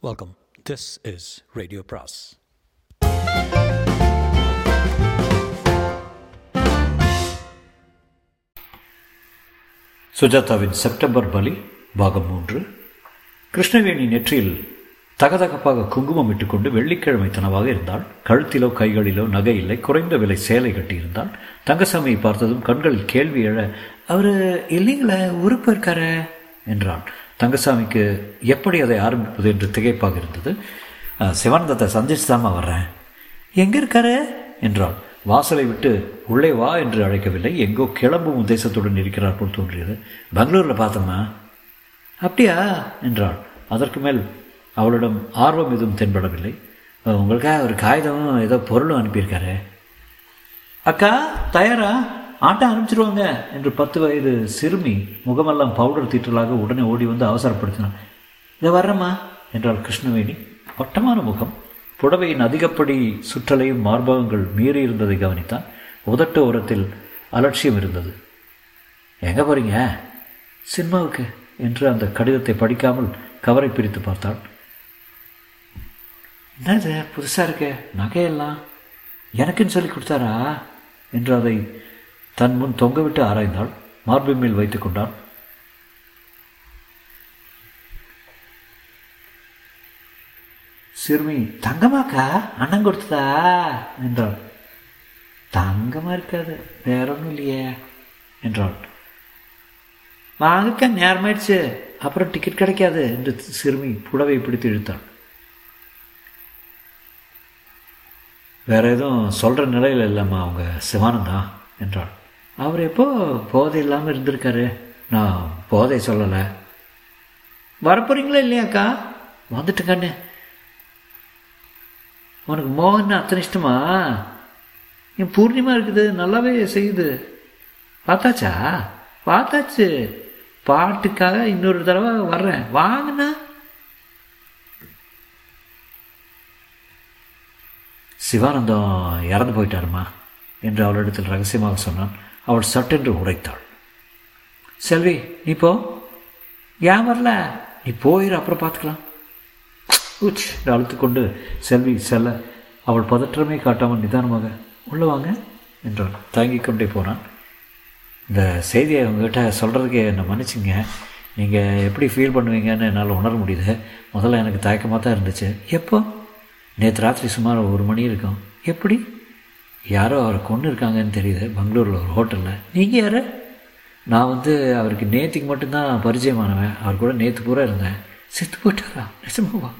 [0.00, 0.36] Welcome
[0.70, 2.38] this is radio பிராஸ்
[10.20, 11.58] சுஜாதாவின் September பலி
[11.96, 12.66] பாகம் மூன்று.
[13.54, 14.68] கிருஷ்ணவேணி நெற்றியில்
[15.18, 22.20] தகதகப்பாக குங்குமம் இட்டுக்கொண்டு வெள்ளிக்கிழமை தனவாக இருந்தால் கழுத்திலோ கைகளிலோ நகை இல்லை குறைந்த விலை சேலை கட்டியிருந்தால் தங்கசாமியை
[22.20, 23.74] பார்த்ததும் கண்களில் கேள்வி எழ
[24.06, 24.26] அவர்
[24.68, 26.28] இல்லைங்களே ஊருக்கு இருக்காரு?
[26.66, 27.02] என்றான்.
[27.40, 30.56] தங்கசாமிக்கு எப்படி அதை ஆரம்பிப்பது என்று திகைப்பாக இருந்தது.
[31.18, 32.86] சிவானந்தத்தை சந்திச்சு தாமா வர்றேன்.
[33.54, 34.16] எங்கே இருக்காரு?
[34.60, 34.92] என்றாள்.
[35.24, 37.56] வாசலை விட்டு உள்ளே வா என்று அழைக்கவில்லை.
[37.56, 39.98] எங்கோ கிளம்பும் உத்தேசத்துடன் இருக்கிறார் போல் தோன்றியது.
[40.34, 41.28] பெங்களூரில் பார்த்தம்மா.
[42.20, 42.84] அப்படியா?
[43.02, 43.36] என்றாள்.
[43.68, 44.22] அதற்கு மேல்
[44.74, 46.54] அவளிடம் ஆர்வம் எதுவும் தென்படவில்லை.
[47.02, 49.54] உங்களுக்காக ஒரு காகிதமும் ஏதோ பொருளும் அனுப்பியிருக்காரு.
[50.84, 52.04] அக்கா தயாரா?
[52.40, 57.96] ஆட்டம் ஆரம்பிச்சிருவாங்க என்று பத்து வயது சிறுமி முகமெல்லாம் பவுடர் தீற்றலாக உடனே ஓடி வந்து அவசரப்படுத்தினான்.
[58.60, 59.18] இதை வர்றம்மா
[59.52, 60.46] என்றாள் கிருஷ்ணவேணி.
[60.78, 61.54] வட்டமான முகம்.
[62.02, 65.64] புடவையின் அதிகப்படி சுற்றலையும் மார்பகங்கள் மீறி இருந்ததை கவனித்தான்.
[66.06, 66.94] உதட்டு ஓரத்தில்
[67.30, 68.14] அலட்சியம் இருந்தது.
[69.20, 69.98] எங்கே போறீங்க?
[70.62, 73.08] சினிமாவுக்கு என்று அந்த கடிதத்தை படிக்காமல்
[73.40, 74.36] கவரை பிரித்து பார்த்தாள்.
[76.64, 77.04] என்னது?
[77.16, 77.74] புதுசாக இருக்கே.
[77.98, 78.58] நகையெல்லாம்?
[79.36, 80.62] எனக்குன்னு சொல்லி கொடுத்தாரா?
[81.12, 81.82] என்று அதை
[82.38, 83.68] தன் முன் தொங்கவிட்டு ஆராய்ந்தாள்.
[84.04, 85.10] மார்பு மேல் வைத்துக் கொண்டான்.
[90.92, 93.86] சிறுமி தங்கமாக்கா அண்ணன் கொடுத்ததா?
[94.00, 94.38] என்றாள்.
[95.52, 97.70] தங்கமா இருக்காது வேற ஒன்றும் இல்லையே
[98.42, 98.74] என்றாள்.
[100.40, 101.80] வாங்கக்கா நேரமாயிடுச்சு.
[101.98, 105.02] அப்புறம் டிக்கெட் கிடைக்காது என்று சிறுமி புடவை பிடித்து இழுத்தாள்.
[108.66, 111.44] வேற எதுவும் சொல்கிற நிலையில் இல்லைம்மா அவங்க சிவானந்தா
[111.80, 112.16] என்றாள்.
[112.58, 113.04] அவர் எப்போ
[113.52, 114.76] போதை இல்லாமல் இருந்திருக்காரு?
[115.10, 116.46] நான் போதை சொல்லலை.
[117.84, 118.96] வரப்போறீங்களா இல்லையாக்கா
[119.52, 120.14] வந்துட்டு கண்ணு
[122.46, 123.74] உனக்கு மோகன் அத்தனை இஷ்டமா?
[125.16, 127.24] என் பூர்ணிமா இருக்குது நல்லாவே செய்யுது.
[128.06, 128.86] பார்த்தாச்சா?
[129.26, 130.16] பார்த்தாச்சு.
[130.66, 132.62] பாட்டுக்காக இன்னொரு தடவை வர்றேன்.
[132.74, 133.28] வாங்கண்ணா.
[138.30, 140.06] சிவானந்தம் இறந்து போயிட்டாருமா?
[140.60, 142.26] என்று அவளிடத்தில் ரகசியமாக சொன்னான்.
[142.50, 143.62] அவள் சட்டென்று உரைத்தாள்
[144.88, 145.14] செல்வி
[145.44, 145.70] நீ போ.
[146.92, 147.30] ஏன் வரல?
[147.84, 149.00] நீ போயிரு அப்புறம் பார்த்துக்கலாம்.
[150.26, 151.22] உச் அழுத்து அழுத்துக்கொண்டு
[151.68, 152.28] செல்வி செல்ல
[152.88, 154.46] அவள் பதற்றமே காட்டாமல் நிதானமாக
[154.90, 155.28] உள்ள வாங்க
[155.86, 156.14] என்றான்.
[156.30, 157.20] தாங்கிக் கொண்டே போனான்.
[158.28, 160.72] இந்த செய்தியை உங்ககிட்ட சொல்கிறதுக்கே என்னை மன்னிச்சிங்க.
[161.36, 163.74] நீங்கள் எப்படி ஃபீல் பண்ணுவீங்கன்னு என்னால் உணர முடியுது
[164.14, 165.48] முதல்ல எனக்கு தயக்கமாக தான் இருந்துச்சு.
[165.78, 165.98] எப்போ?
[166.78, 168.38] நேற்று ராத்திரி சுமார் ஒரு மணி இருக்கும்.
[168.64, 168.96] எப்படி?
[169.86, 172.58] யாரோ அவரை கொண்டு இருக்காங்கன்னு தெரியுது பெங்களூரில் ஒரு ஹோட்டலில்.
[172.74, 173.46] நீங்கள் யார்?
[174.06, 176.82] நான் வந்து அவருக்கு நேற்றுக்கு மட்டும்தான் பரிச்சயமானவன்.
[176.82, 177.92] அவர் கூட நேற்று பூரா இருந்தேன்.
[178.26, 179.04] செத்து போயிட்டாரா?
[179.24, 179.70] நிஜமாவா?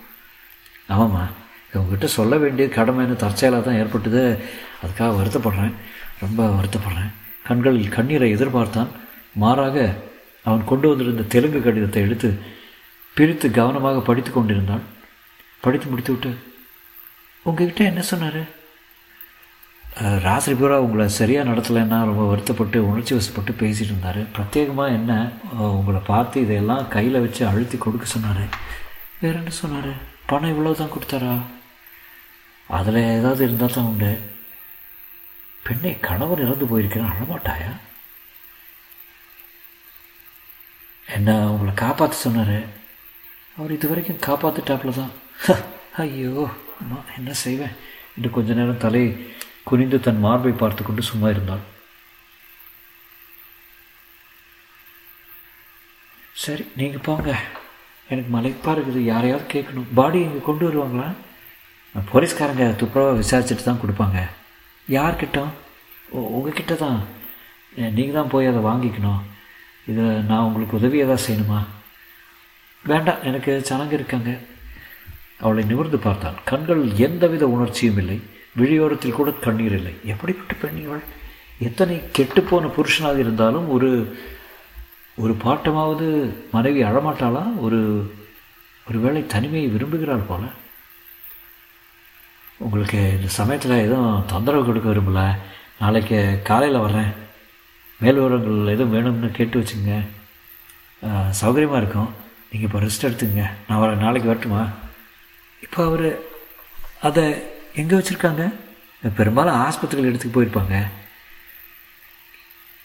[0.89, 1.27] ஆமாம்மா.
[1.73, 4.39] உங்ககிட்ட சொல்ல வேண்டிய கடமைன்னு தற்செயலாக தான் ஏற்பட்டது.
[4.87, 5.73] அதுக்காக வருத்தப்படுறேன்.
[6.21, 7.13] ரொம்ப வருத்தப்படுறேன்.
[7.47, 8.87] கண்களில் கண்ணீரை எதிர்பார்த்தான்.
[9.33, 9.95] மாறாக
[10.45, 12.39] அவன் கொண்டு வந்திருந்த தெலுங்கு கடிதத்தை எடுத்து
[13.15, 14.83] பிரித்து கவனமாக படித்து கொண்டிருந்தான்.
[15.61, 16.37] படித்து முடித்து விட்டு
[17.43, 18.57] உங்ககிட்ட என்ன சொன்னார்?
[20.25, 24.21] ராத்திரி பூரா உங்களை சரியாக நடத்தலைன்னா ரொம்ப வருத்தப்பட்டு உணர்ச்சி வசப்பட்டு பேசிகிட்டு இருந்தார்.
[24.35, 25.13] பிரத்யேகமாக என்ன
[25.79, 28.45] உங்களை பார்த்து இதையெல்லாம் கையில் வச்சு அழுத்தி கொடுக்க சொன்னார்.
[29.23, 29.91] வேற என்ன சொன்னார்?
[30.31, 31.33] பணம் இவ்வளோ தான் கொடுத்தாரா?
[32.79, 34.13] அதில் ஏதாவது இருந்தால் தான் உண்டு.
[35.67, 37.73] பெண்ணை கணவன் இறந்து போயிருக்கிறேன் அழமாட்டாயா?
[41.17, 42.59] என்ன உங்களை காப்பாற்ற சொன்னார்?
[43.57, 45.13] அவர் இது வரைக்கும் காப்பாற்றிட்டாப்புல தான்
[46.05, 46.33] ஐயோ
[46.91, 47.75] நான் என்ன செய்வேன்?
[48.17, 49.05] இன்னும் கொஞ்ச நேரம் தலை
[49.69, 51.65] குனிந்து தன் மார்பை பார்த்து கொண்டு சும்மா இருந்தாள்.
[56.43, 57.31] சரி நீங்கள் போங்க.
[58.11, 59.01] எனக்கு மலைப்பாக இருக்குது.
[59.13, 59.89] யாரையாவது கேட்கணும்.
[59.99, 61.09] பாடி இங்கே கொண்டு வருவாங்களா?
[62.11, 64.19] போலீஸ்காரங்க துப்புரவாக விசாரிச்சுட்டு தான் கொடுப்பாங்க.
[64.97, 65.39] யார்கிட்ட
[66.37, 66.99] உங்ககிட்ட தான்
[67.97, 69.21] நீங்கள் தான் போய் அதை வாங்கிக்கணும்.
[69.91, 71.61] இதை நான் உங்களுக்கு உதவி ஏதாவது செய்யணுமா?
[72.91, 74.31] வேண்டாம் எனக்கு சனங்க இருக்காங்க.
[75.45, 78.19] அவளை நிமிர்ந்து பார்த்தான் கண்கள் எந்தவித உணர்ச்சியும் இல்லை.
[78.57, 79.95] விழியோரத்தில் கூட கண்ணீர் இல்லை.
[80.13, 81.05] எப்படிப்பட்ட பெண் இவள்
[81.69, 83.91] எத்தனை கெட்டுப்போன புருஷனாக இருந்தாலும் ஒரு
[85.23, 86.07] ஒரு பாட்டமாவது
[86.55, 87.45] மனைவி அழமாட்டாளா?
[87.67, 87.79] ஒரு
[88.89, 90.43] ஒருவேளை தனிமையை விரும்புகிறாள் போல.
[92.65, 95.23] உங்களுக்கு இந்த சமயத்தில் எதுவும் தொந்தரவு கொடுக்க விரும்பல?
[95.83, 96.19] நாளைக்கு
[96.49, 97.11] காலையில் வர்றேன்.
[98.01, 99.93] மேல் விவரங்கள் எதுவும் வேணும்னு கேட்டு வச்சுங்க
[101.41, 102.11] சௌகரியமாக இருக்கும்.
[102.51, 104.63] நீங்கள் இப்போ ரெஸ்ட் எடுத்துங்க நான் வர நாளைக்கு வரட்டுமா?
[105.65, 106.09] இப்போ அவர்
[107.09, 107.27] அதை
[107.81, 108.45] எங்கே வச்சுருக்காங்க?
[109.19, 110.77] பெரும்பாலும் ஆஸ்பத்திரியில் எடுத்துக்கு போயிருப்பாங்க.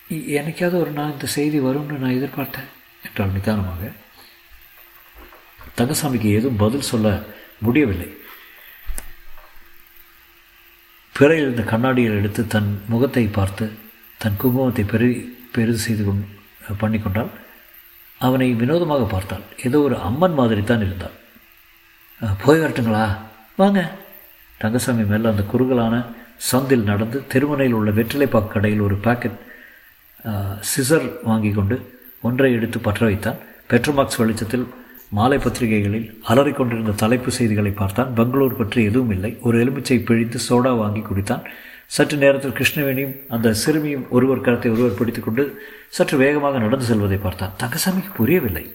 [0.08, 2.68] எனக்காவது என்னைக்காவது ஒரு நாள் இந்த செய்தி வரும்னு நான் எதிர்பார்த்தேன்.
[3.06, 3.92] என்றால் நிதானமாக
[5.78, 7.08] தங்கசாமிக்கு ஏதும் பதில் சொல்ல
[7.66, 8.10] முடியவில்லை.
[11.16, 13.66] பிறையில் இருந்த கண்ணாடியில் எடுத்து தன் முகத்தை பார்த்து
[14.22, 15.08] தன் குங்குமத்தை பெரு
[15.56, 16.28] பெரிது செய்து கொண்டு
[16.82, 17.32] பண்ணிக்கொண்டால்
[18.22, 19.44] அவனை வினோதமாக பார்த்தாள்.
[19.68, 21.18] ஏதோ ஒரு அம்மன் மாதிரி தான் இருந்தாள்
[22.44, 23.06] போய் வரட்டுங்களா?
[23.62, 23.82] வாங்க.
[24.64, 25.96] தங்கசாமி மேலே அந்த குறுகலான
[26.52, 29.40] சந்தில் நடந்து திருமணையில் உள்ள வெற்றிலைப்பாக்கு கடையில் ஒரு பாக்கெட்
[30.72, 31.76] சிசர் வாங்கி கொண்டு
[32.28, 33.40] ஒன்றை எடுத்து பற்ற வைத்தான்.
[33.72, 34.66] பெட்ரோமாக்ஸ் வெளிச்சத்தில்
[35.18, 38.14] மாலை பத்திரிகைகளில் அலறிக்கொண்டிருந்த தலைப்பு செய்திகளை பார்த்தான்.
[38.20, 39.32] பெங்களூர் பற்றி எதுவும் இல்லை.
[39.48, 41.44] ஒரு எலுமிச்சை பிழிந்து சோடா வாங்கி குடித்தான்.
[41.96, 45.44] சற்று நேரத்தில் கிருஷ்ணவேணியும் அந்த சிறுமியும் ஒருவர் கரத்தை ஒருவர் பிடித்துக்கொண்டு
[45.98, 47.54] சற்று வேகமாக நடந்து செல்வதை பார்த்தான்.
[47.64, 48.66] தங்கசாமிக்கு புரியவில்லை.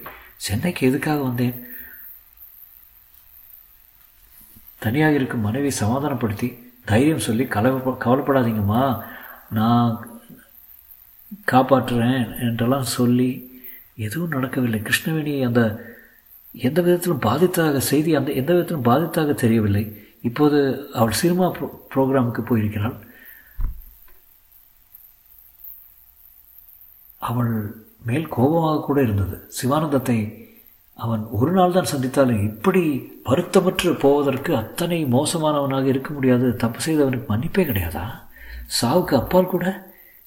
[0.47, 1.57] சென்னைக்கு எதுக்காக வந்தேன்?
[4.79, 6.49] தனியாக இருக்கும் மனைவி சமாதானப்படுத்தி
[6.85, 7.71] தைரியம் சொல்லி கலை
[8.05, 8.83] கவலைப்படாதீங்கம்மா.
[9.51, 9.93] நான்
[11.53, 13.31] காப்பாற்றுறேன் என்றெல்லாம் சொல்லி
[14.07, 14.81] எதுவும் நடக்கவில்லை.
[14.81, 15.63] கிருஷ்ணவேணி அந்த
[16.55, 19.85] எந்த விதத்திலும் பாதித்தாக செய்தி அந்த எந்த விதத்திலும் பாதித்தாக தெரியவில்லை.
[20.29, 20.59] இப்போது
[20.95, 22.97] அவள் சினிமா ப்ரோ ப்ரோக்ராமுக்கு போயிருக்கிறாள்.
[27.17, 27.53] அவள்
[28.09, 29.37] மேல் கோபமாக கூட இருந்தது.
[29.59, 30.19] சிவானந்தத்தை
[31.03, 32.83] அவன் ஒரு நாள் தான் சந்தித்தாலும் இப்படி
[33.25, 36.57] வருத்தமற்று போவதற்கு அத்தனை மோசமானவனாக இருக்க முடியாது.
[36.57, 38.05] தப்பு செய்தவனுக்கு மன்னிப்பே கிடையாதா?
[38.81, 39.67] சாவுக்கு அப்பால் கூட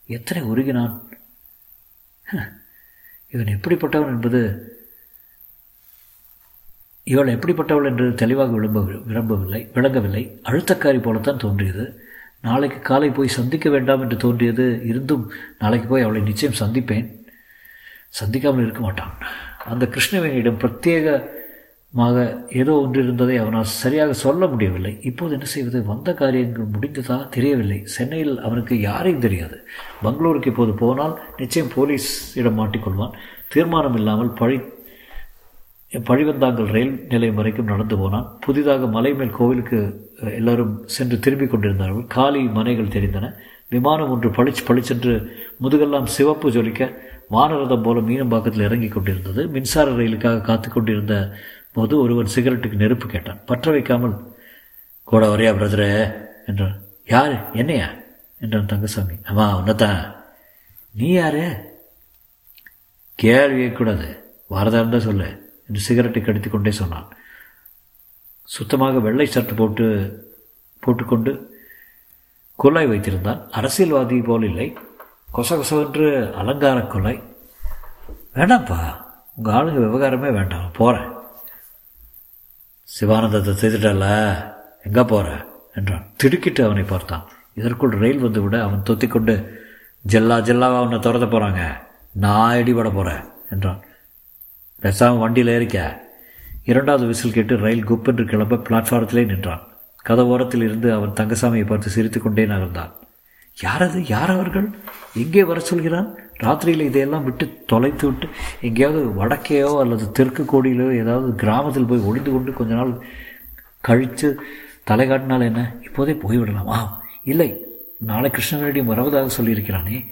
[0.06, 0.94] எத்தனை உருகினான்?
[3.34, 4.42] இவன் எப்படிப்பட்டவன் என்பது
[7.04, 10.24] இவள் எப்படிப்பட்டவள் என்று தெளிவாக விளம்ப விரும்பவில்லை விளங்கவில்லை.
[10.44, 11.86] அழுத்தக்காரி போலத்தான் தோன்றியது.
[12.42, 14.66] நாளைக்கு காலை போய் சந்திக்க வேண்டாம் என்று தோன்றியது.
[14.84, 17.08] இருந்தும் நாளைக்கு போய் அவளை நிச்சயம் சந்திப்பேன்.
[18.20, 19.14] சந்திக்காமல் இருக்க மாட்டான்.
[19.66, 24.98] அந்த கிருஷ்ணவேணியிடம் பிரத்யேகமாக ஏதோ ஒன்று இருந்ததை அவனால் சரியாக சொல்ல முடியவில்லை.
[25.02, 25.86] இப்போது என்ன செய்வது?
[25.86, 27.82] வந்த காரியங்கள் முடிந்ததா தெரியவில்லை.
[27.86, 29.58] சென்னையில் அவனுக்கு யாரையும் தெரியாது.
[30.04, 33.12] பெங்களூருக்கு இப்போது போனால் நிச்சயம் போலீஸிடம் மாட்டிக்கொள்வான்.
[33.48, 34.60] தீர்மானம் இல்லாமல் பழி
[35.92, 38.38] பழிவந்தாங்கல் ரயில் நிலையம் வரைக்கும் நடந்து போனான்.
[38.40, 42.08] புதிதாக மலை மேல் கோவிலுக்கு எல்லாரும் சென்று திரும்பி கொண்டிருந்தார்கள்.
[42.08, 43.34] காலி மனைகள் தெரிந்தன.
[43.72, 45.14] விமானம் ஒன்று பளிச்சு பளிச்சென்று
[45.62, 46.98] முதுகெல்லாம் சிவப்பு ஜொலிக்க
[47.32, 49.48] வானரதம் போல மீனம்பாக்கத்தில் இறங்கி கொண்டிருந்தது.
[49.48, 51.38] மின்சார ரயிலுக்காக காத்து கொண்டிருந்த
[51.74, 53.40] போது ஒருவன் சிகரெட்டுக்கு நெருப்பு கேட்டான்.
[53.46, 54.16] பற்ற வைக்காமல்
[55.04, 56.14] கூட வரையா பிரதரே
[56.46, 56.82] என்றான்.
[57.06, 57.52] யார்?
[57.52, 57.90] என்னையா?
[58.42, 59.14] என்றான் தங்கசாமி.
[59.24, 60.16] அம்மா உன்னதான்
[60.92, 61.46] நீ யாரு?
[63.16, 65.30] கேள்வி கூடாது வரதா இருந்தால் சொல்லு
[65.68, 67.08] என்று சிகரெட்டை கடித்து கொண்டே சொன்னான்.
[68.44, 69.88] சுத்தமாக வெள்ளை சர்ட் போட்டு
[70.80, 71.50] போட்டுக்கொண்டு
[72.62, 74.68] குழாய் வைத்திருந்தான் அரசியல்வாதி போல் இல்லை.
[75.36, 76.08] கொசகொசவென்று
[76.42, 77.22] அலங்கார குழாய்
[78.38, 78.80] வேண்டாம்ப்பா
[79.38, 81.10] உங்கள் ஆளுங்க விவகாரமே வேண்டாம் போகிறேன்
[82.88, 84.08] சிவானந்தத்தை செய்துட்டல
[84.88, 85.28] எங்கே போகிற
[85.78, 86.06] என்றான்.
[86.22, 87.26] திடுக்கிட்டு அவனை பார்த்தான்.
[87.60, 89.36] இதற்குள் ரயில் வந்து விட அவன் தொத்திக்கொண்டு
[90.06, 91.64] ஜெல்லா ஜெல்லாவாக அவனை துரத்த போகிறாங்க
[92.24, 93.24] நான் இடிபட போகிறேன்
[93.54, 93.82] என்றான்.
[94.84, 95.80] பேசாமல் வண்டியில் ஏறிக்க.
[96.72, 99.64] இரண்டாவது விசில் கேட்டு ரயில் குப்பென்று கிளம்ப பிளாட்ஃபாரத்திலே நின்றான்.
[100.10, 102.92] கதவோரத்தில் இருந்து அவன் தங்கசாமியை பார்த்து சிரித்து கொண்டே நகர்ந்தான்.
[103.62, 104.70] யார் அது யார் அவர்கள்?
[105.16, 106.16] எங்கே வர சொல்கிறான்?
[106.40, 108.28] ராத்திரியில் இதையெல்லாம் விட்டு தொலைத்து விட்டு
[108.62, 113.06] எங்கேயாவது வடக்கேயோ அல்லது தெற்கு கோடியிலோ ஏதாவது கிராமத்தில் போய் ஒளிந்து கொண்டு கொஞ்ச நாள்
[113.82, 114.40] கழித்து
[114.84, 115.76] தலை காட்டினால் என்ன?
[115.82, 116.78] இப்போதே போய்விடலாமா?
[117.24, 117.66] இல்லை.
[117.98, 120.06] நாளை கிருஷ்ணனிடம் வருவதாக சொல்லியிருக்கிறானே.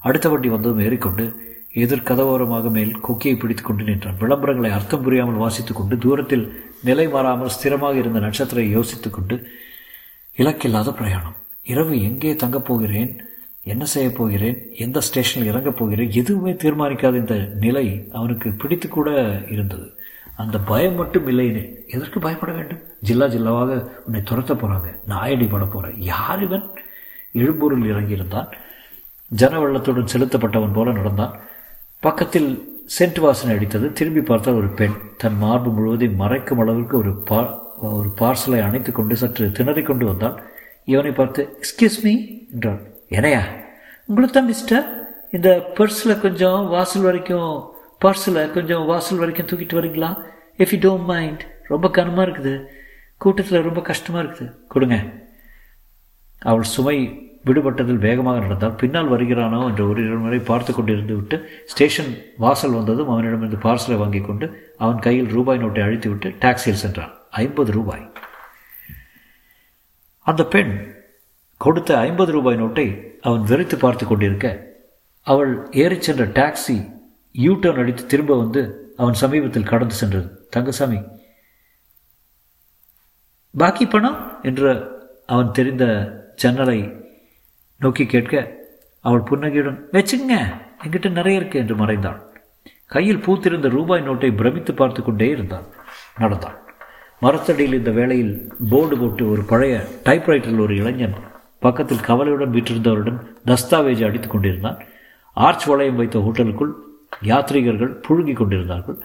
[0.00, 4.16] அடுத்த வண்டி வந்ததும் ஏறிக்கொண்டு எதிர்கதவோரமாக மேல் கொக்கியை பிடித்து கொண்டு நின்றான்.
[4.20, 9.46] விளம்பரங்களை அர்த்தம் புரியாமல் வாசித்துக் கொண்டு தூரத்தில் நிலை மாறாமல் ஸ்திரமாக இருந்த நட்சத்திரை யோசித்துக் கொண்டு
[10.36, 11.34] இலக்கில்லாத பிரயாணம்.
[11.62, 13.20] இரவு எங்கே தங்கப் போகிறேன்?
[13.62, 14.70] என்ன செய்யப் போகிறேன்?
[14.76, 16.10] எந்த ஸ்டேஷனில் இறங்கப் போகிறேன்?
[16.10, 19.10] எதுவுமே தீர்மானிக்காத இந்த நிலை அவனுக்கு பிடித்து கூட
[19.50, 19.92] இருந்தது.
[20.36, 22.78] அந்த பயம் மட்டும் இல்லைன்னு எதற்கு பயப்பட வேண்டும்?
[23.00, 26.70] ஜில்லா ஜில்லாவாக உன்னை துரத்த போகிறாங்க நாயடி பட போகிறேன் யார் இவன்?
[27.32, 28.48] எழும்பூரில் இறங்கியிருந்தான்.
[29.28, 31.40] ஜன வெள்ளத்துடன் செலுத்தப்பட்டவன் போல நடந்தான்.
[32.04, 32.48] பக்கத்தில்
[32.98, 33.92] சென்ட் வாசனை அடித்தது.
[33.92, 34.94] திரும்பி பார்த்தால் ஒரு பெண்.
[35.16, 37.40] தன் மார்பு முழுவதையும் மறைக்கும் அளவிற்கு ஒரு பா
[37.80, 40.42] ஒரு பார்சலை அணைத்து கொண்டு சற்று திணறிக் கொண்டு வந்தாள்
[40.84, 42.12] இவனை பார்த்து எக்ஸ்கியூஸ் மீ
[42.52, 42.80] என்றாள்.
[43.08, 43.42] என்னையா?
[44.06, 44.84] உங்களுக்கு தான் மிஸ்டர்
[45.30, 47.72] இந்த பர்ஸில் கொஞ்சம் வாசல் வரைக்கும்
[48.04, 50.10] பார்சலை கொஞ்சம் வாசல் வரைக்கும் தூக்கிட்டு வரீங்களா?
[50.58, 52.64] இஃப் யூ டோன்ட் மைண்ட் ரொம்ப கனமாக இருக்குது.
[53.16, 54.52] கூட்டத்தில் ரொம்ப கஷ்டமாக இருக்குது.
[54.68, 54.98] கொடுங்க.
[56.38, 56.98] அவள் சுமை
[57.44, 63.08] விடுபட்டதில் வேகமாக நடந்தான் பின்னால் வருகிறானோ என்று ஒரு இரு முறை பார்த்து கொண்டிருந்து விட்டு ஸ்டேஷன் வாசல் வந்ததும்
[63.08, 67.12] அவனிடமிருந்து பார்சலை வாங்கி கொண்டு அவன் கையில் ரூபாய் நோட்டை அழித்து விட்டு டாக்ஸியில் சென்றான்.
[67.30, 68.04] ஐம்பது ரூபாய்.
[70.26, 70.72] அந்த பெண்
[71.56, 72.86] கொடுத்த ஐம்பது ரூபாய் நோட்டை
[73.20, 74.46] அவன் வெறித்து பார்த்து கொண்டிருக்க
[75.26, 76.76] அவள் ஏறி சென்ற டாக்ஸி
[77.32, 78.62] யூ டர்ன் அடித்து திரும்ப வந்து
[78.96, 80.28] அவன் சமீபத்தில் கடந்து சென்றது.
[80.50, 80.98] தங்கசாமி
[83.54, 84.18] பாக்கி பணம்?
[84.42, 84.70] என்று
[85.26, 85.84] அவன் தெரிந்த
[86.34, 86.78] ஜன்னலை
[87.82, 88.34] நோக்கி கேட்க
[89.04, 90.34] அவள் புன்னகையுடன் வச்சுங்க
[90.82, 92.20] என்கிட்ட நிறைய இருக்கு என்று மறைந்தாள்.
[92.94, 95.66] கையில் பூத்திருந்த ரூபாய் நோட்டை பிரமித்து பார்த்து கொண்டே இருந்தான்
[96.18, 96.58] நடந்தான்
[97.24, 98.32] மரத்தடியில் இந்த வேளையில்
[98.70, 99.74] போர்டு போட்டு ஒரு பழைய
[100.04, 101.16] டைப்ரைட்டரில் ஒரு இளைஞன்
[101.64, 104.78] பக்கத்தில் கவலையுடன் வீற்றிருந்தவருடன் தஸ்தாவேஜ் அடித்துக் கொண்டிருந்தான்.
[105.36, 106.72] ஆர்ச் வளையம் வைத்த ஹோட்டலுக்குள்
[107.24, 108.98] யாத்ரீகர்கள் புழுங்கிக் கொண்டிருந்தார்கள்.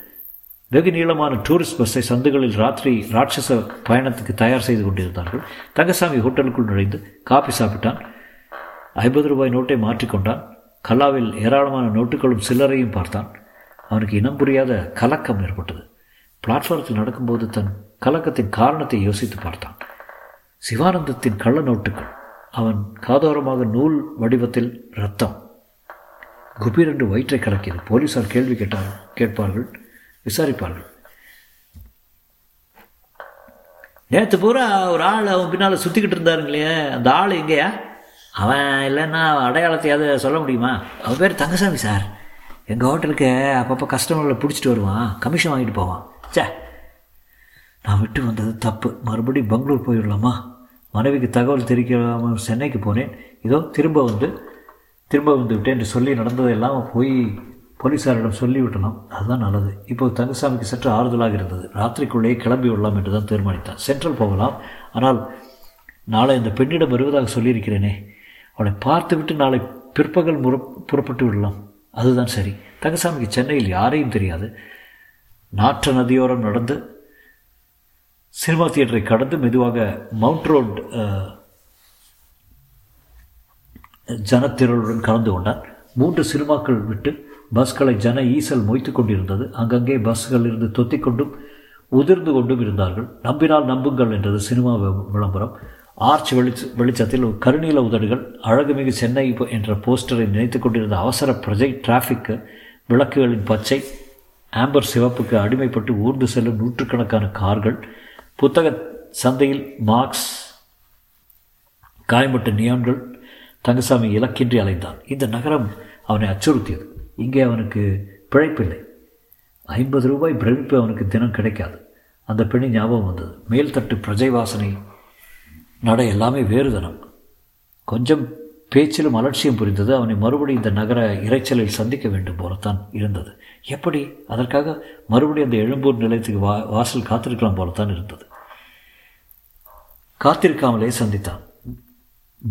[0.72, 3.57] வெகு நீளமான டூரிஸ்ட் பஸ்ஸை சந்துகளில் ராத்திரி ராட்சச
[3.89, 5.43] பயணத்துக்கு தயார் செய்து கொண்டிருந்தார்கள்.
[5.74, 8.00] தங்கசாமி ஹோட்டலுக்குள் நுழைந்து காபி சாப்பிட்டான்.
[9.04, 10.44] ஐம்பது ரூபாய் நோட்டை மாற்றிக்கொண்டான்.
[10.88, 13.30] கல்லாவில் ஏராளமான நோட்டுகளும் சில்லறையும் பார்த்தான்.
[13.89, 15.84] அவனுக்கு இனம் புரியாத கலக்கம் ஏற்பட்டது.
[16.44, 17.72] பிளாட்ஃபாரத்தில் நடக்கும்போது தன்
[18.06, 19.75] கலக்கத்தின் காரணத்தை யோசித்து பார்த்தான்.
[20.68, 22.10] சிவானந்தத்தின் கள்ள நோட்டுகள்
[22.60, 24.70] அவன் காதோரமாக நூல் வடிவத்தில்
[25.01, 25.36] ரத்தம்
[26.63, 27.82] குபீரென்று வயிற்றை கலக்கியது.
[27.89, 29.68] போலீசார் கேள்வி கேட்டார் கேட்பார்கள்
[30.27, 30.88] விசாரிப்பார்கள்.
[34.13, 36.63] நேற்று பூரா ஒரு ஆள் அவன் பின்னால் சுற்றிக்கிட்டு இருந்தாருங்களே
[36.96, 37.70] அந்த ஆள் எங்கேயா?
[38.41, 40.72] அவன் இல்லைன்னா அடையாளத்தையாவது சொல்ல முடியுமா?
[41.03, 42.06] அவன் பேர் தங்கசாமி சார்.
[42.74, 43.29] எங்கள் ஹோட்டலுக்கு
[43.62, 45.08] அப்பப்போ கஸ்டமர்களை பிடிச்சிட்டு வருவான்.
[45.20, 46.03] கமிஷன் வாங்கிட்டு போவான்.
[46.36, 46.44] சே
[47.86, 48.89] நான் விட்டு வந்தது தப்பு.
[49.03, 50.34] மறுபடியும் பெங்களூர் போயிடலாமா?
[50.96, 53.12] மனைவிக்கு தகவல் தெரிவிக்காமல் சென்னைக்கு போனேன்.
[53.41, 54.27] இதோ திரும்ப வந்து
[55.12, 57.13] திரும்ப வந்து விட்டேன் என்று சொல்லி நடந்ததெல்லாம் போய்
[57.82, 59.72] போலீஸாரிடம் சொல்லி விட்டலாம் அதுதான் நல்லது.
[59.86, 61.65] இப்போது தங்கசாமிக்கு சற்று ஆறுதலாக இருந்தது.
[61.79, 63.82] ராத்திரிக்குள்ளேயே கிளம்பி விடலாம் என்று தான் தீர்மானித்தான்.
[63.88, 64.56] சென்ட்ரல் போகலாம்.
[64.94, 65.20] ஆனால்
[66.03, 67.94] நாளை இந்த பெண்ணிடம் வருவதாக சொல்லியிருக்கிறேனே.
[68.58, 69.60] அவளை பார்த்துவிட்டு நாளை
[69.98, 70.56] பிற்பகல் முற
[70.90, 71.58] புறப்பட்டு விடலாம்.
[72.00, 72.54] அதுதான் சரி.
[72.84, 74.48] தங்கசாமிக்கு சென்னையில் யாரையும் தெரியாது.
[75.54, 76.76] நாற்ற நதியோரம் நடந்து
[78.36, 79.86] சினிமா தியேட்டரை கடந்து மெதுவாக
[80.24, 80.76] மவுண்ட் ரோட்
[84.32, 85.62] ஜனத்திரளுடன் கலந்து கொண்டான்.
[86.00, 87.12] மூன்று சினிமாக்கள் விட்டு
[87.58, 89.46] பஸ்களை ஜன ஈசல் மொய்த்து கொண்டிருந்தது.
[89.62, 91.34] அங்கங்கே பஸ்கள் இருந்து தொத்திக்கொண்டும்
[91.92, 93.08] உதிர்ந்து கொண்டும் இருந்தார்கள்.
[93.22, 94.74] நம்பினால் நம்புங்கள் என்றது சினிமா
[95.16, 95.54] விளம்பரம்.
[95.98, 102.44] ஆர்ச் வெளிச்ச வெளிச்சத்தில் கருநீல உதடுகள் அழகுமிகு சென்னை என்ற போஸ்டரை நினைத்து கொண்டிருந்த அவசர பிரஜை டிராஃபிக்கு
[102.89, 103.84] விளக்குகளின் பச்சை
[104.54, 107.88] ஆம்பர் சிவப்புக்கு அடிமைப்பட்டு ஊர்ந்து செல்லும் நூற்றுக்கணக்கான கார்கள்
[108.36, 108.74] புத்தக
[109.10, 110.27] சந்தையில் மார்க்ஸ்
[112.06, 113.00] காயம்பட்ட நியான்கள்
[113.62, 115.12] தங்கசாமி இலக்கின்றி அலைந்தான்.
[115.12, 115.70] இந்த நகரம்
[116.06, 116.86] அவனை அச்சுறுத்தியது.
[117.16, 118.80] இங்கே அவனுக்கு பிழைப்பில்லை.
[119.66, 121.86] ஐம்பது ரூபாய் பிரமிப்பு அவனுக்கு தினம் கிடைக்காது.
[122.25, 123.44] அந்த பெண்ணி ஞாபகம் வந்தது.
[123.50, 124.77] மேல்தட்டு பிரஜை வாசனை
[125.81, 127.00] நட எல்லாமே வேறுதனம்
[127.84, 128.29] கொஞ்சம்
[128.69, 129.96] பேச்சிலும் அலட்சியம் புரிந்தது.
[129.96, 133.41] அவனை மறுபடியும் இந்த நகர இறைச்சலில் சந்திக்க வேண்டும் போலத்தான் இருந்தது.
[133.63, 134.13] எப்படி?
[134.27, 138.25] அதற்காக மறுபடியும் அந்த எழும்பூர் நிலையத்துக்கு வா வாசல் காத்திருக்கலாம் போலத்தான் இருந்தது.
[140.24, 141.41] காத்திருக்காமலே சந்தித்தான்.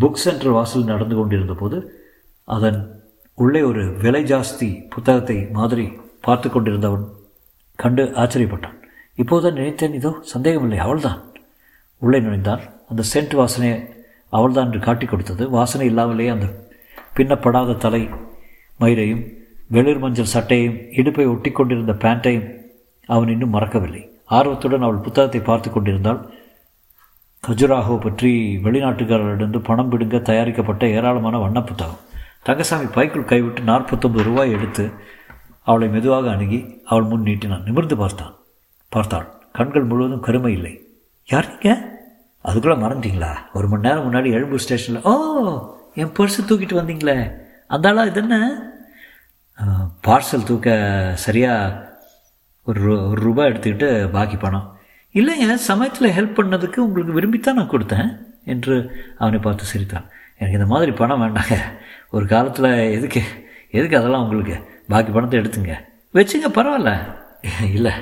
[0.01, 2.05] புக் சென்டர் வாசல் நடந்து கொண்டிருந்த போது
[2.45, 3.03] அதன்
[3.35, 7.09] உள்ளே ஒரு விலை ஜாஸ்தி புத்தகத்தை மாதிரி பார்த்து கொண்டிருந்தவன்
[7.77, 8.83] கண்டு ஆச்சரியப்பட்டான்.
[9.15, 11.23] இப்போதுதான் நினைத்தேன் இதோ சந்தேகமில்லை அவள்தான்.
[11.99, 12.61] உள்ளே நுழைந்தான்.
[12.91, 13.71] அந்த சென்ட் வாசனை
[14.33, 15.45] அவள்தான் என்று காட்டி கொடுத்தது.
[15.51, 16.47] வாசனை இல்லாமலேயே அந்த
[17.17, 18.03] பின்னப்படாத தலை
[18.81, 19.23] மயிரையும்
[19.69, 22.49] வெளிர் மஞ்சள் சட்டையும் இடுப்பை ஒட்டி கொண்டிருந்த பேண்ட்டையும்
[23.09, 24.03] அவன் இன்னும் மறக்கவில்லை.
[24.39, 26.21] ஆர்வத்துடன் அவள் புத்தகத்தை பார்த்து கொண்டிருந்தாள்.
[27.45, 28.31] கஜுராகோ பற்றி
[28.65, 32.03] வெளிநாட்டுக்காரர்களிடம் பணம் பிடுங்க தயாரிக்கப்பட்ட ஏராளமான வண்ண புத்தகம்.
[32.43, 34.85] தங்கசாமி பைக்குள் கைவிட்டு நாற்பத்தொம்பது ரூபாய் எடுத்து
[35.67, 37.65] அவளை மெதுவாக அணுகி அவள் முன் நீட்டினான்.
[37.69, 38.35] நிமிர்ந்து பார்த்தான்.
[38.93, 39.29] பார்த்தாள்.
[39.53, 40.75] கண்கள் முழுவதும் கருமை இல்லை.
[41.29, 41.85] யார் நீங்கள்
[42.47, 43.33] அதுக்குள்ளே மறந்துட்டீங்களா?
[43.53, 45.13] ஒரு மணி நேரம் முன்னாடி எழும்பூர் ஸ்டேஷனில் ஓ
[45.95, 47.33] என் பர்ஸு தூக்கிட்டு வந்தீங்களே.
[47.67, 48.63] அந்த ஆளா இது என்ன?
[50.07, 51.99] பார்சல் தூக்க சரியாக
[52.65, 54.79] ஒரு ஒரு ரூபாய் எடுத்துக்கிட்டு பாக்கி பணம்.
[55.15, 60.09] இல்லைங்க சமயத்தில் ஹெல்ப் பண்ணதுக்கு உங்களுக்கு விரும்பித்தான் நான் கொடுத்தேன் என்று அவனை பார்த்து சிரித்தான்.
[60.39, 61.57] எனக்கு இந்த மாதிரி பணம் வேண்டாங்க.
[62.11, 63.23] ஒரு காலத்தில் எதுக்கு
[63.71, 64.57] எதுக்கு அதெல்லாம் உங்களுக்கு?
[64.89, 65.75] பாக்கி பணத்தை எடுத்துங்க.
[66.15, 67.15] வச்சுங்க பரவாயில்ல.
[67.73, 67.93] இல்லை.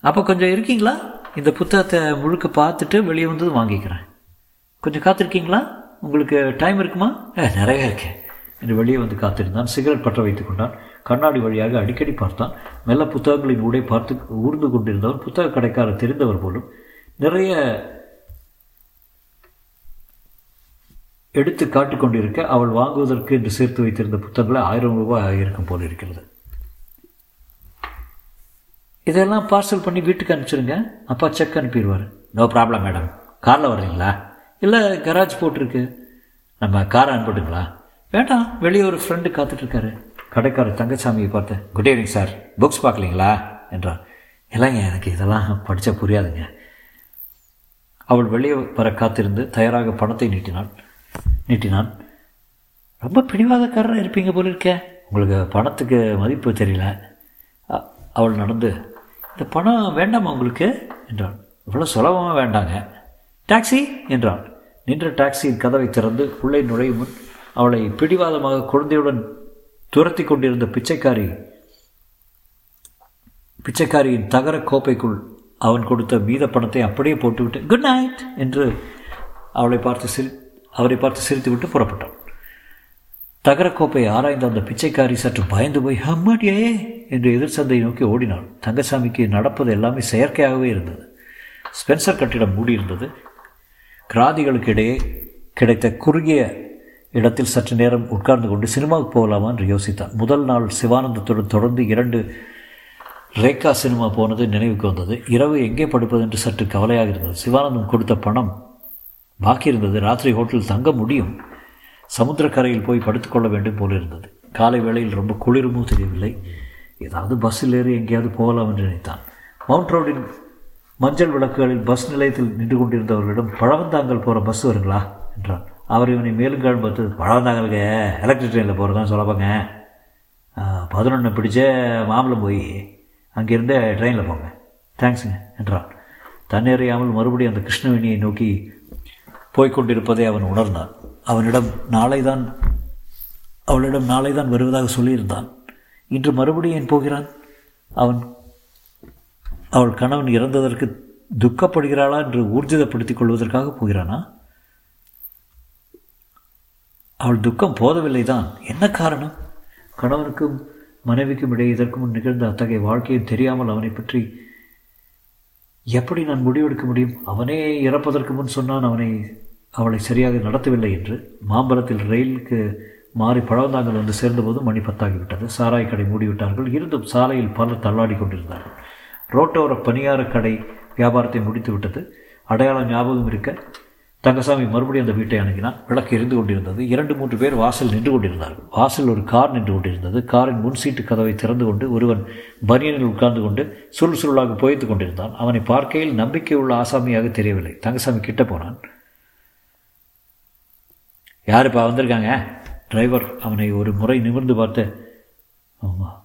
[0.00, 1.15] அப்போ கொஞ்சம் இருக்கீங்களா?
[1.38, 4.04] இந்த புத்தகத்தை முழுக்க பார்த்துட்டு வெளியே வந்தது வாங்கிக்கிறேன்.
[4.80, 5.60] கொஞ்சம் காத்திருக்கீங்களா?
[6.00, 7.30] உங்களுக்கு டைம் இருக்குமா?
[7.34, 8.16] நிறைய இருக்கேன்
[8.60, 9.70] என்று வெளியே வந்து காத்திருந்தான்.
[9.74, 10.74] சிகரெட் பற்ற வைத்துக் கொண்டான்.
[11.02, 12.52] கண்ணாடி வழியாக அடிக்கடி பார்த்தான்.
[12.84, 16.68] மெல்ல புத்தகங்களின் ஊடே பார்த்து ஊர்ந்து கொண்டிருந்தவர் புத்தக கடைக்காரர் தெரிந்தவர் போலும்
[17.16, 17.52] நிறைய
[21.30, 26.22] எடுத்து காட்டிக்கொண்டிருக்க அவள் வாங்குவதற்கு என்று சேர்த்து வைத்திருந்த புத்தகங்களை ஆயிரம் ரூபாய் ஆகியிருக்கும் போல் இருக்கிறது.
[29.10, 30.76] இதெல்லாம் பார்சல் பண்ணி வீட்டுக்கு அனுப்பிச்சிருங்க.
[31.06, 32.06] அப்பா செக் அனுப்பிடுவார்.
[32.36, 33.08] நோ ப்ராப்ளம் மேடம்
[33.40, 34.10] காரில் வர்றீங்களா?
[34.64, 35.82] இல்லை கராஜ் போட்டிருக்கு.
[36.58, 37.62] நம்ம காரை அனுப்பிட்டுங்களா?
[38.10, 38.58] வேண்டாம்.
[38.60, 39.90] வெளியே ஒரு ஃப்ரெண்டு காத்துட்ருக்காரு.
[40.34, 43.30] கடைக்காரர் தங்கச்சாமியை பார்த்தேன் குட் ஈவினிங் சார் புக்ஸ் பார்க்கலீங்களா?
[43.70, 44.00] என்றார்.
[44.50, 46.42] இல்லைங்க எனக்கு இதெல்லாம் படித்தா புரியாதுங்க.
[48.12, 50.68] அவள் வெளியே வர காத்திருந்து தயாராக பணத்தை நீட்டினாள்.
[51.48, 51.88] நீட்டினான்.
[53.06, 54.70] ரொம்ப பிடிவாதக்காரராக இருப்பீங்க போல இருக்க
[55.10, 56.84] உங்களுக்கு பணத்துக்கு மதிப்பு தெரியல.
[58.18, 58.68] அவள் நடந்து
[59.36, 60.66] இந்த பணம் வேண்டாமா உங்களுக்கு?
[61.08, 61.34] என்றான்.
[61.66, 62.74] இவ்வளோ சுலபமாக வேண்டாங்க.
[63.48, 63.80] டாக்ஸி?
[64.08, 64.42] என்றான்.
[64.84, 67.14] நின்ற டாக்ஸியின் கதவை திறந்து உள்ளே நுழையும் முன்
[67.54, 69.20] அவளை பிடிவாதமாக குழந்தையுடன்
[69.92, 71.26] துரத்தி கொண்டிருந்த பிச்சைக்காரி
[73.64, 75.16] பிச்சைக்காரியின் தகர கோப்பைக்குள்
[75.58, 78.66] அவன் கொடுத்த மீத பணத்தை அப்படியே போட்டுவிட்டு குட் நைட் என்று
[79.52, 80.30] அவளை பார்த்து சிரி
[80.70, 82.15] அவரை பார்த்து சிரித்துவிட்டு புறப்பட்டான்.
[83.46, 86.60] தகரக்கோப்பை ஆராய்ந்த அந்த பிச்சைக்காரி சற்று பயந்து போய் அம்மாடியே!
[87.10, 88.46] என்று எதிர் சந்தையை நோக்கி ஓடினாள்.
[88.66, 91.02] தங்கசாமிக்கு நடப்பது எல்லாமே செயற்கையாகவே இருந்தது.
[91.72, 93.06] ஸ்பென்சர் கட்டிடம் மூடியிருந்தது.
[94.10, 94.96] கிராதிகளுக்கு இடையே
[95.52, 96.40] கிடைத்த குறுகிய
[97.12, 100.14] இடத்தில் சற்று நேரம் உட்கார்ந்து கொண்டு சினிமாவுக்கு போகலாமா என்று யோசித்தான்.
[100.14, 102.18] முதல் நாள் சிவானந்தத்துடன் தொடர்ந்து இரண்டு
[103.36, 105.22] ரேகா சினிமா போனது நினைவுக்கு வந்தது.
[105.26, 107.36] இரவு எங்கே படுப்பது என்று சற்று கவலையாக இருந்தது.
[107.44, 108.50] சிவானந்தம் கொடுத்த பணம்
[109.40, 111.32] பாக்கி இருந்தது ராத்திரி ஹோட்டலில் தங்க முடியும்.
[112.18, 114.28] சமுத்திரக்கரையில் போய் படுத்துக்கொள்ள வேண்டும் போல இருந்தது.
[114.52, 116.32] காலை வேளையில் ரொம்ப குளிருமும் தெரியவில்லை.
[116.98, 119.22] ஏதாவது பஸ்ஸில் ஏறி எங்கேயாவது போகலாம் என்று நினைத்தான்.
[119.66, 120.22] மவுண்ட் ரோடின்
[120.96, 125.00] மஞ்சள் விளக்குகளில் பஸ் நிலையத்தில் நின்று கொண்டிருந்தவர்களிடம் பழவந்தாங்கல் போகிற பஸ் வருங்களா?
[125.36, 125.64] என்றான்.
[125.86, 127.82] அவர் இவனை மேலும் காலம் பார்த்து பழவந்தாங்கலுக்கு
[128.24, 129.48] எலக்ட்ரிக் ட்ரெயினில் போகிறதான் சொல்லப்பாங்க
[130.94, 131.60] பதினொன்று பிடிச்ச
[132.10, 132.62] மாம்பழம் போய்
[133.36, 134.46] அங்கேருந்து ட்ரெயினில் போங்க.
[134.98, 135.88] தேங்க்ஸுங்க என்றான்.
[136.52, 138.48] தண்ணேறியாமல் மறுபடியும் அந்த கிருஷ்ணவேணியை நோக்கி
[139.56, 140.90] போய்கொண்டிருப்பதை அவன் உணர்ந்தான்.
[141.26, 142.42] அவனிடம் நாளைதான்
[143.64, 145.46] அவளிடம் நாளைதான் வருவதாக சொல்லியிருந்தான்.
[146.08, 147.26] இன்று மறுபடியும் ஏன் போகிறான்?
[147.94, 148.20] அவன்
[149.70, 150.86] அவள் கணவன் இறந்ததற்கு
[151.38, 154.18] துக்கப்படுகிறாளா என்று ஊர்ஜிதப்படுத்திக் கொள்வதற்காக போகிறானா?
[157.16, 159.34] அவள் துக்கம் போதவில்லை தான் என்ன காரணம்?
[159.96, 160.56] கணவனுக்கும்
[161.02, 164.20] மனைவிக்கும் இடையே இதற்கு முன் நிகழ்ந்த அத்தகைய வாழ்க்கையும் தெரியாமல் அவனை பற்றி
[165.86, 167.14] எப்படி நான் முடிவெடுக்க முடியும்?
[167.24, 169.10] அவனே இறப்பதற்கு முன் சொன்னான் அவனை
[169.78, 171.14] அவளை சரியாக நடத்தவில்லை என்று
[171.50, 172.58] மாம்பலத்தில் ரயிலுக்கு
[173.20, 175.44] மாறி பழவந்தாங்கல் வந்து சேர்ந்தபோது மணி பத்தாகிவிட்டது.
[175.56, 176.68] சாராய் கடை மூடிவிட்டார்கள்.
[176.76, 178.76] இருந்தும் சாலையில் பலர் தள்ளாடி கொண்டிருந்தார்கள்.
[179.34, 180.54] ரோட்டோர பணியார கடை
[181.00, 182.00] வியாபாரத்தை முடித்து விட்டது
[182.52, 183.50] அடையாளம் ஞாபகம் இருக்க
[184.24, 185.76] தங்கசாமி மறுபடியும் அந்த வீட்டை அணுகினான்.
[185.88, 186.80] விளக்கு எரிந்து கொண்டிருந்தது.
[186.92, 188.66] இரண்டு மூன்று பேர் வாசல் நின்று கொண்டிருந்தார்கள்.
[188.76, 190.18] வாசல் ஒரு கார் நின்று கொண்டிருந்தது.
[190.32, 192.22] காரின் முன் சீட்டு கதவை திறந்து கொண்டு ஒருவன்
[192.70, 193.64] பனியனில் உட்கார்ந்து கொண்டு
[193.98, 195.34] சுருள் சுருளாக போய்த்து கொண்டிருந்தான்.
[195.42, 197.74] அவனை பார்க்கையில் நம்பிக்கை உள்ள ஆசாமியாக தெரியவில்லை.
[197.86, 198.78] தங்கசாமி கிட்ட போனான்.
[201.46, 202.30] யாருப்பா வந்திருக்காங்க?
[202.88, 204.82] டிரைவர் அவனை ஒரு முறை நிமிர்ந்து பார்த்து
[205.82, 206.20] ஆமாம்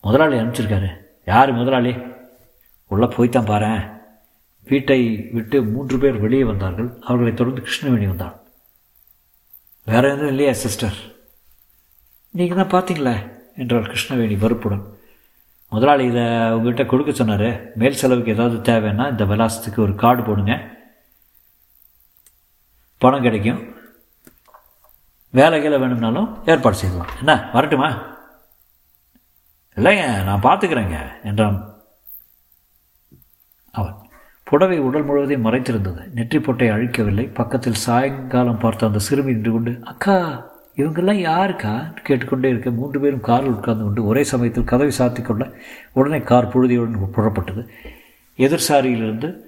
[0.00, 0.90] முதலாளி அனுப்பிச்சிருக்காரு.
[1.24, 1.92] யார் முதலாளி?
[2.86, 3.70] உள்ளே போய்த்தான் பாரு
[4.70, 5.00] வீட்டை
[5.36, 6.88] விட்டு மூன்று பேர் வெளியே வந்தார்கள்.
[7.06, 8.36] அவர்களை தொடர்ந்து கிருஷ்ணவேணி வந்தாள்
[9.86, 10.96] வேற எதுவும் இல்லையா சிஸ்டர்
[12.30, 13.14] நீங்கள் தான் பார்த்தீங்களே
[13.56, 14.82] என்றார் கிருஷ்ணவேணி வெறுப்புடன்.
[15.72, 16.24] முதலாளி இதை
[16.56, 17.48] உங்கள்கிட்ட கொடுக்க சொன்னார்.
[17.80, 20.54] மேல் செலவுக்கு ஏதாவது தேவைன்னா இந்த விலாசத்துக்கு ஒரு கார்டு போடுங்க.
[22.98, 23.60] பணம் கிடைக்கும்.
[25.30, 27.08] வேலைகளை வேணும்னாலும் ஏற்பாடு செய்யலாம்.
[27.18, 27.50] என்ன?
[27.52, 28.16] வரட்டுமா?
[29.76, 31.74] இல்லைங்க நான் பார்த்துக்கிறேங்க என்றான்.
[33.70, 33.94] அவன்
[34.44, 36.12] புடவை உடல் முழுவதையும் மறைத்திருந்தது.
[36.12, 37.34] நெற்றி பொட்டை அழிக்கவில்லை.
[37.34, 40.16] பக்கத்தில் சாயங்காலம் பார்த்த அந்த சிறுமி நின்று கொண்டு அக்கா
[40.76, 42.00] இவங்கெல்லாம் யாருக்கா?
[42.02, 45.50] கேட்டுக்கொண்டே இருக்க மூன்று பேரும் காரில் உட்கார்ந்து கொண்டு ஒரே சமயத்தில் கதவை சாத்தி கொள்ள
[45.92, 47.68] உடனே கார் புழுதியுடன் புறப்பட்டது.
[48.36, 49.40] எதிர்சாரியிலிருந்து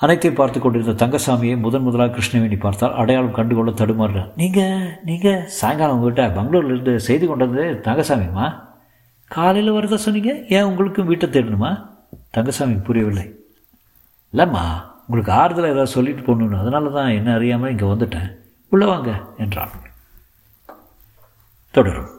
[0.00, 6.24] அனைத்தையும் பார்த்து கொண்டிருந்த தங்கசாமியை முதன் முதலாக கிருஷ்ணவேணி பார்த்தால் அடையாளம் கண்டுகொள்ள தடுமாறுறார் நீங்கள் நீங்கள் சாயங்காலம் உங்கள்கிட்ட
[6.36, 8.46] பெங்களூர்லேருந்து செய்து கொண்டது தங்கசாமிம்மா.
[9.28, 10.32] காலையில் வரதா சொன்னீங்க?
[10.48, 11.70] ஏன் உங்களுக்கும் வீட்டை தேடணுமா?
[12.30, 13.24] தங்கசாமி புரியவில்லை.
[14.32, 14.64] இல்லைம்மா
[15.06, 18.28] உங்களுக்கு ஆறுதல் ஏதாவது சொல்லிட்டு போகணுன்னு அதனால தான் என்ன அறியாமல் இங்கே வந்துட்டேன்.
[18.68, 19.74] உள்ளே வாங்க என்றான்.
[21.70, 22.15] தொடரும்.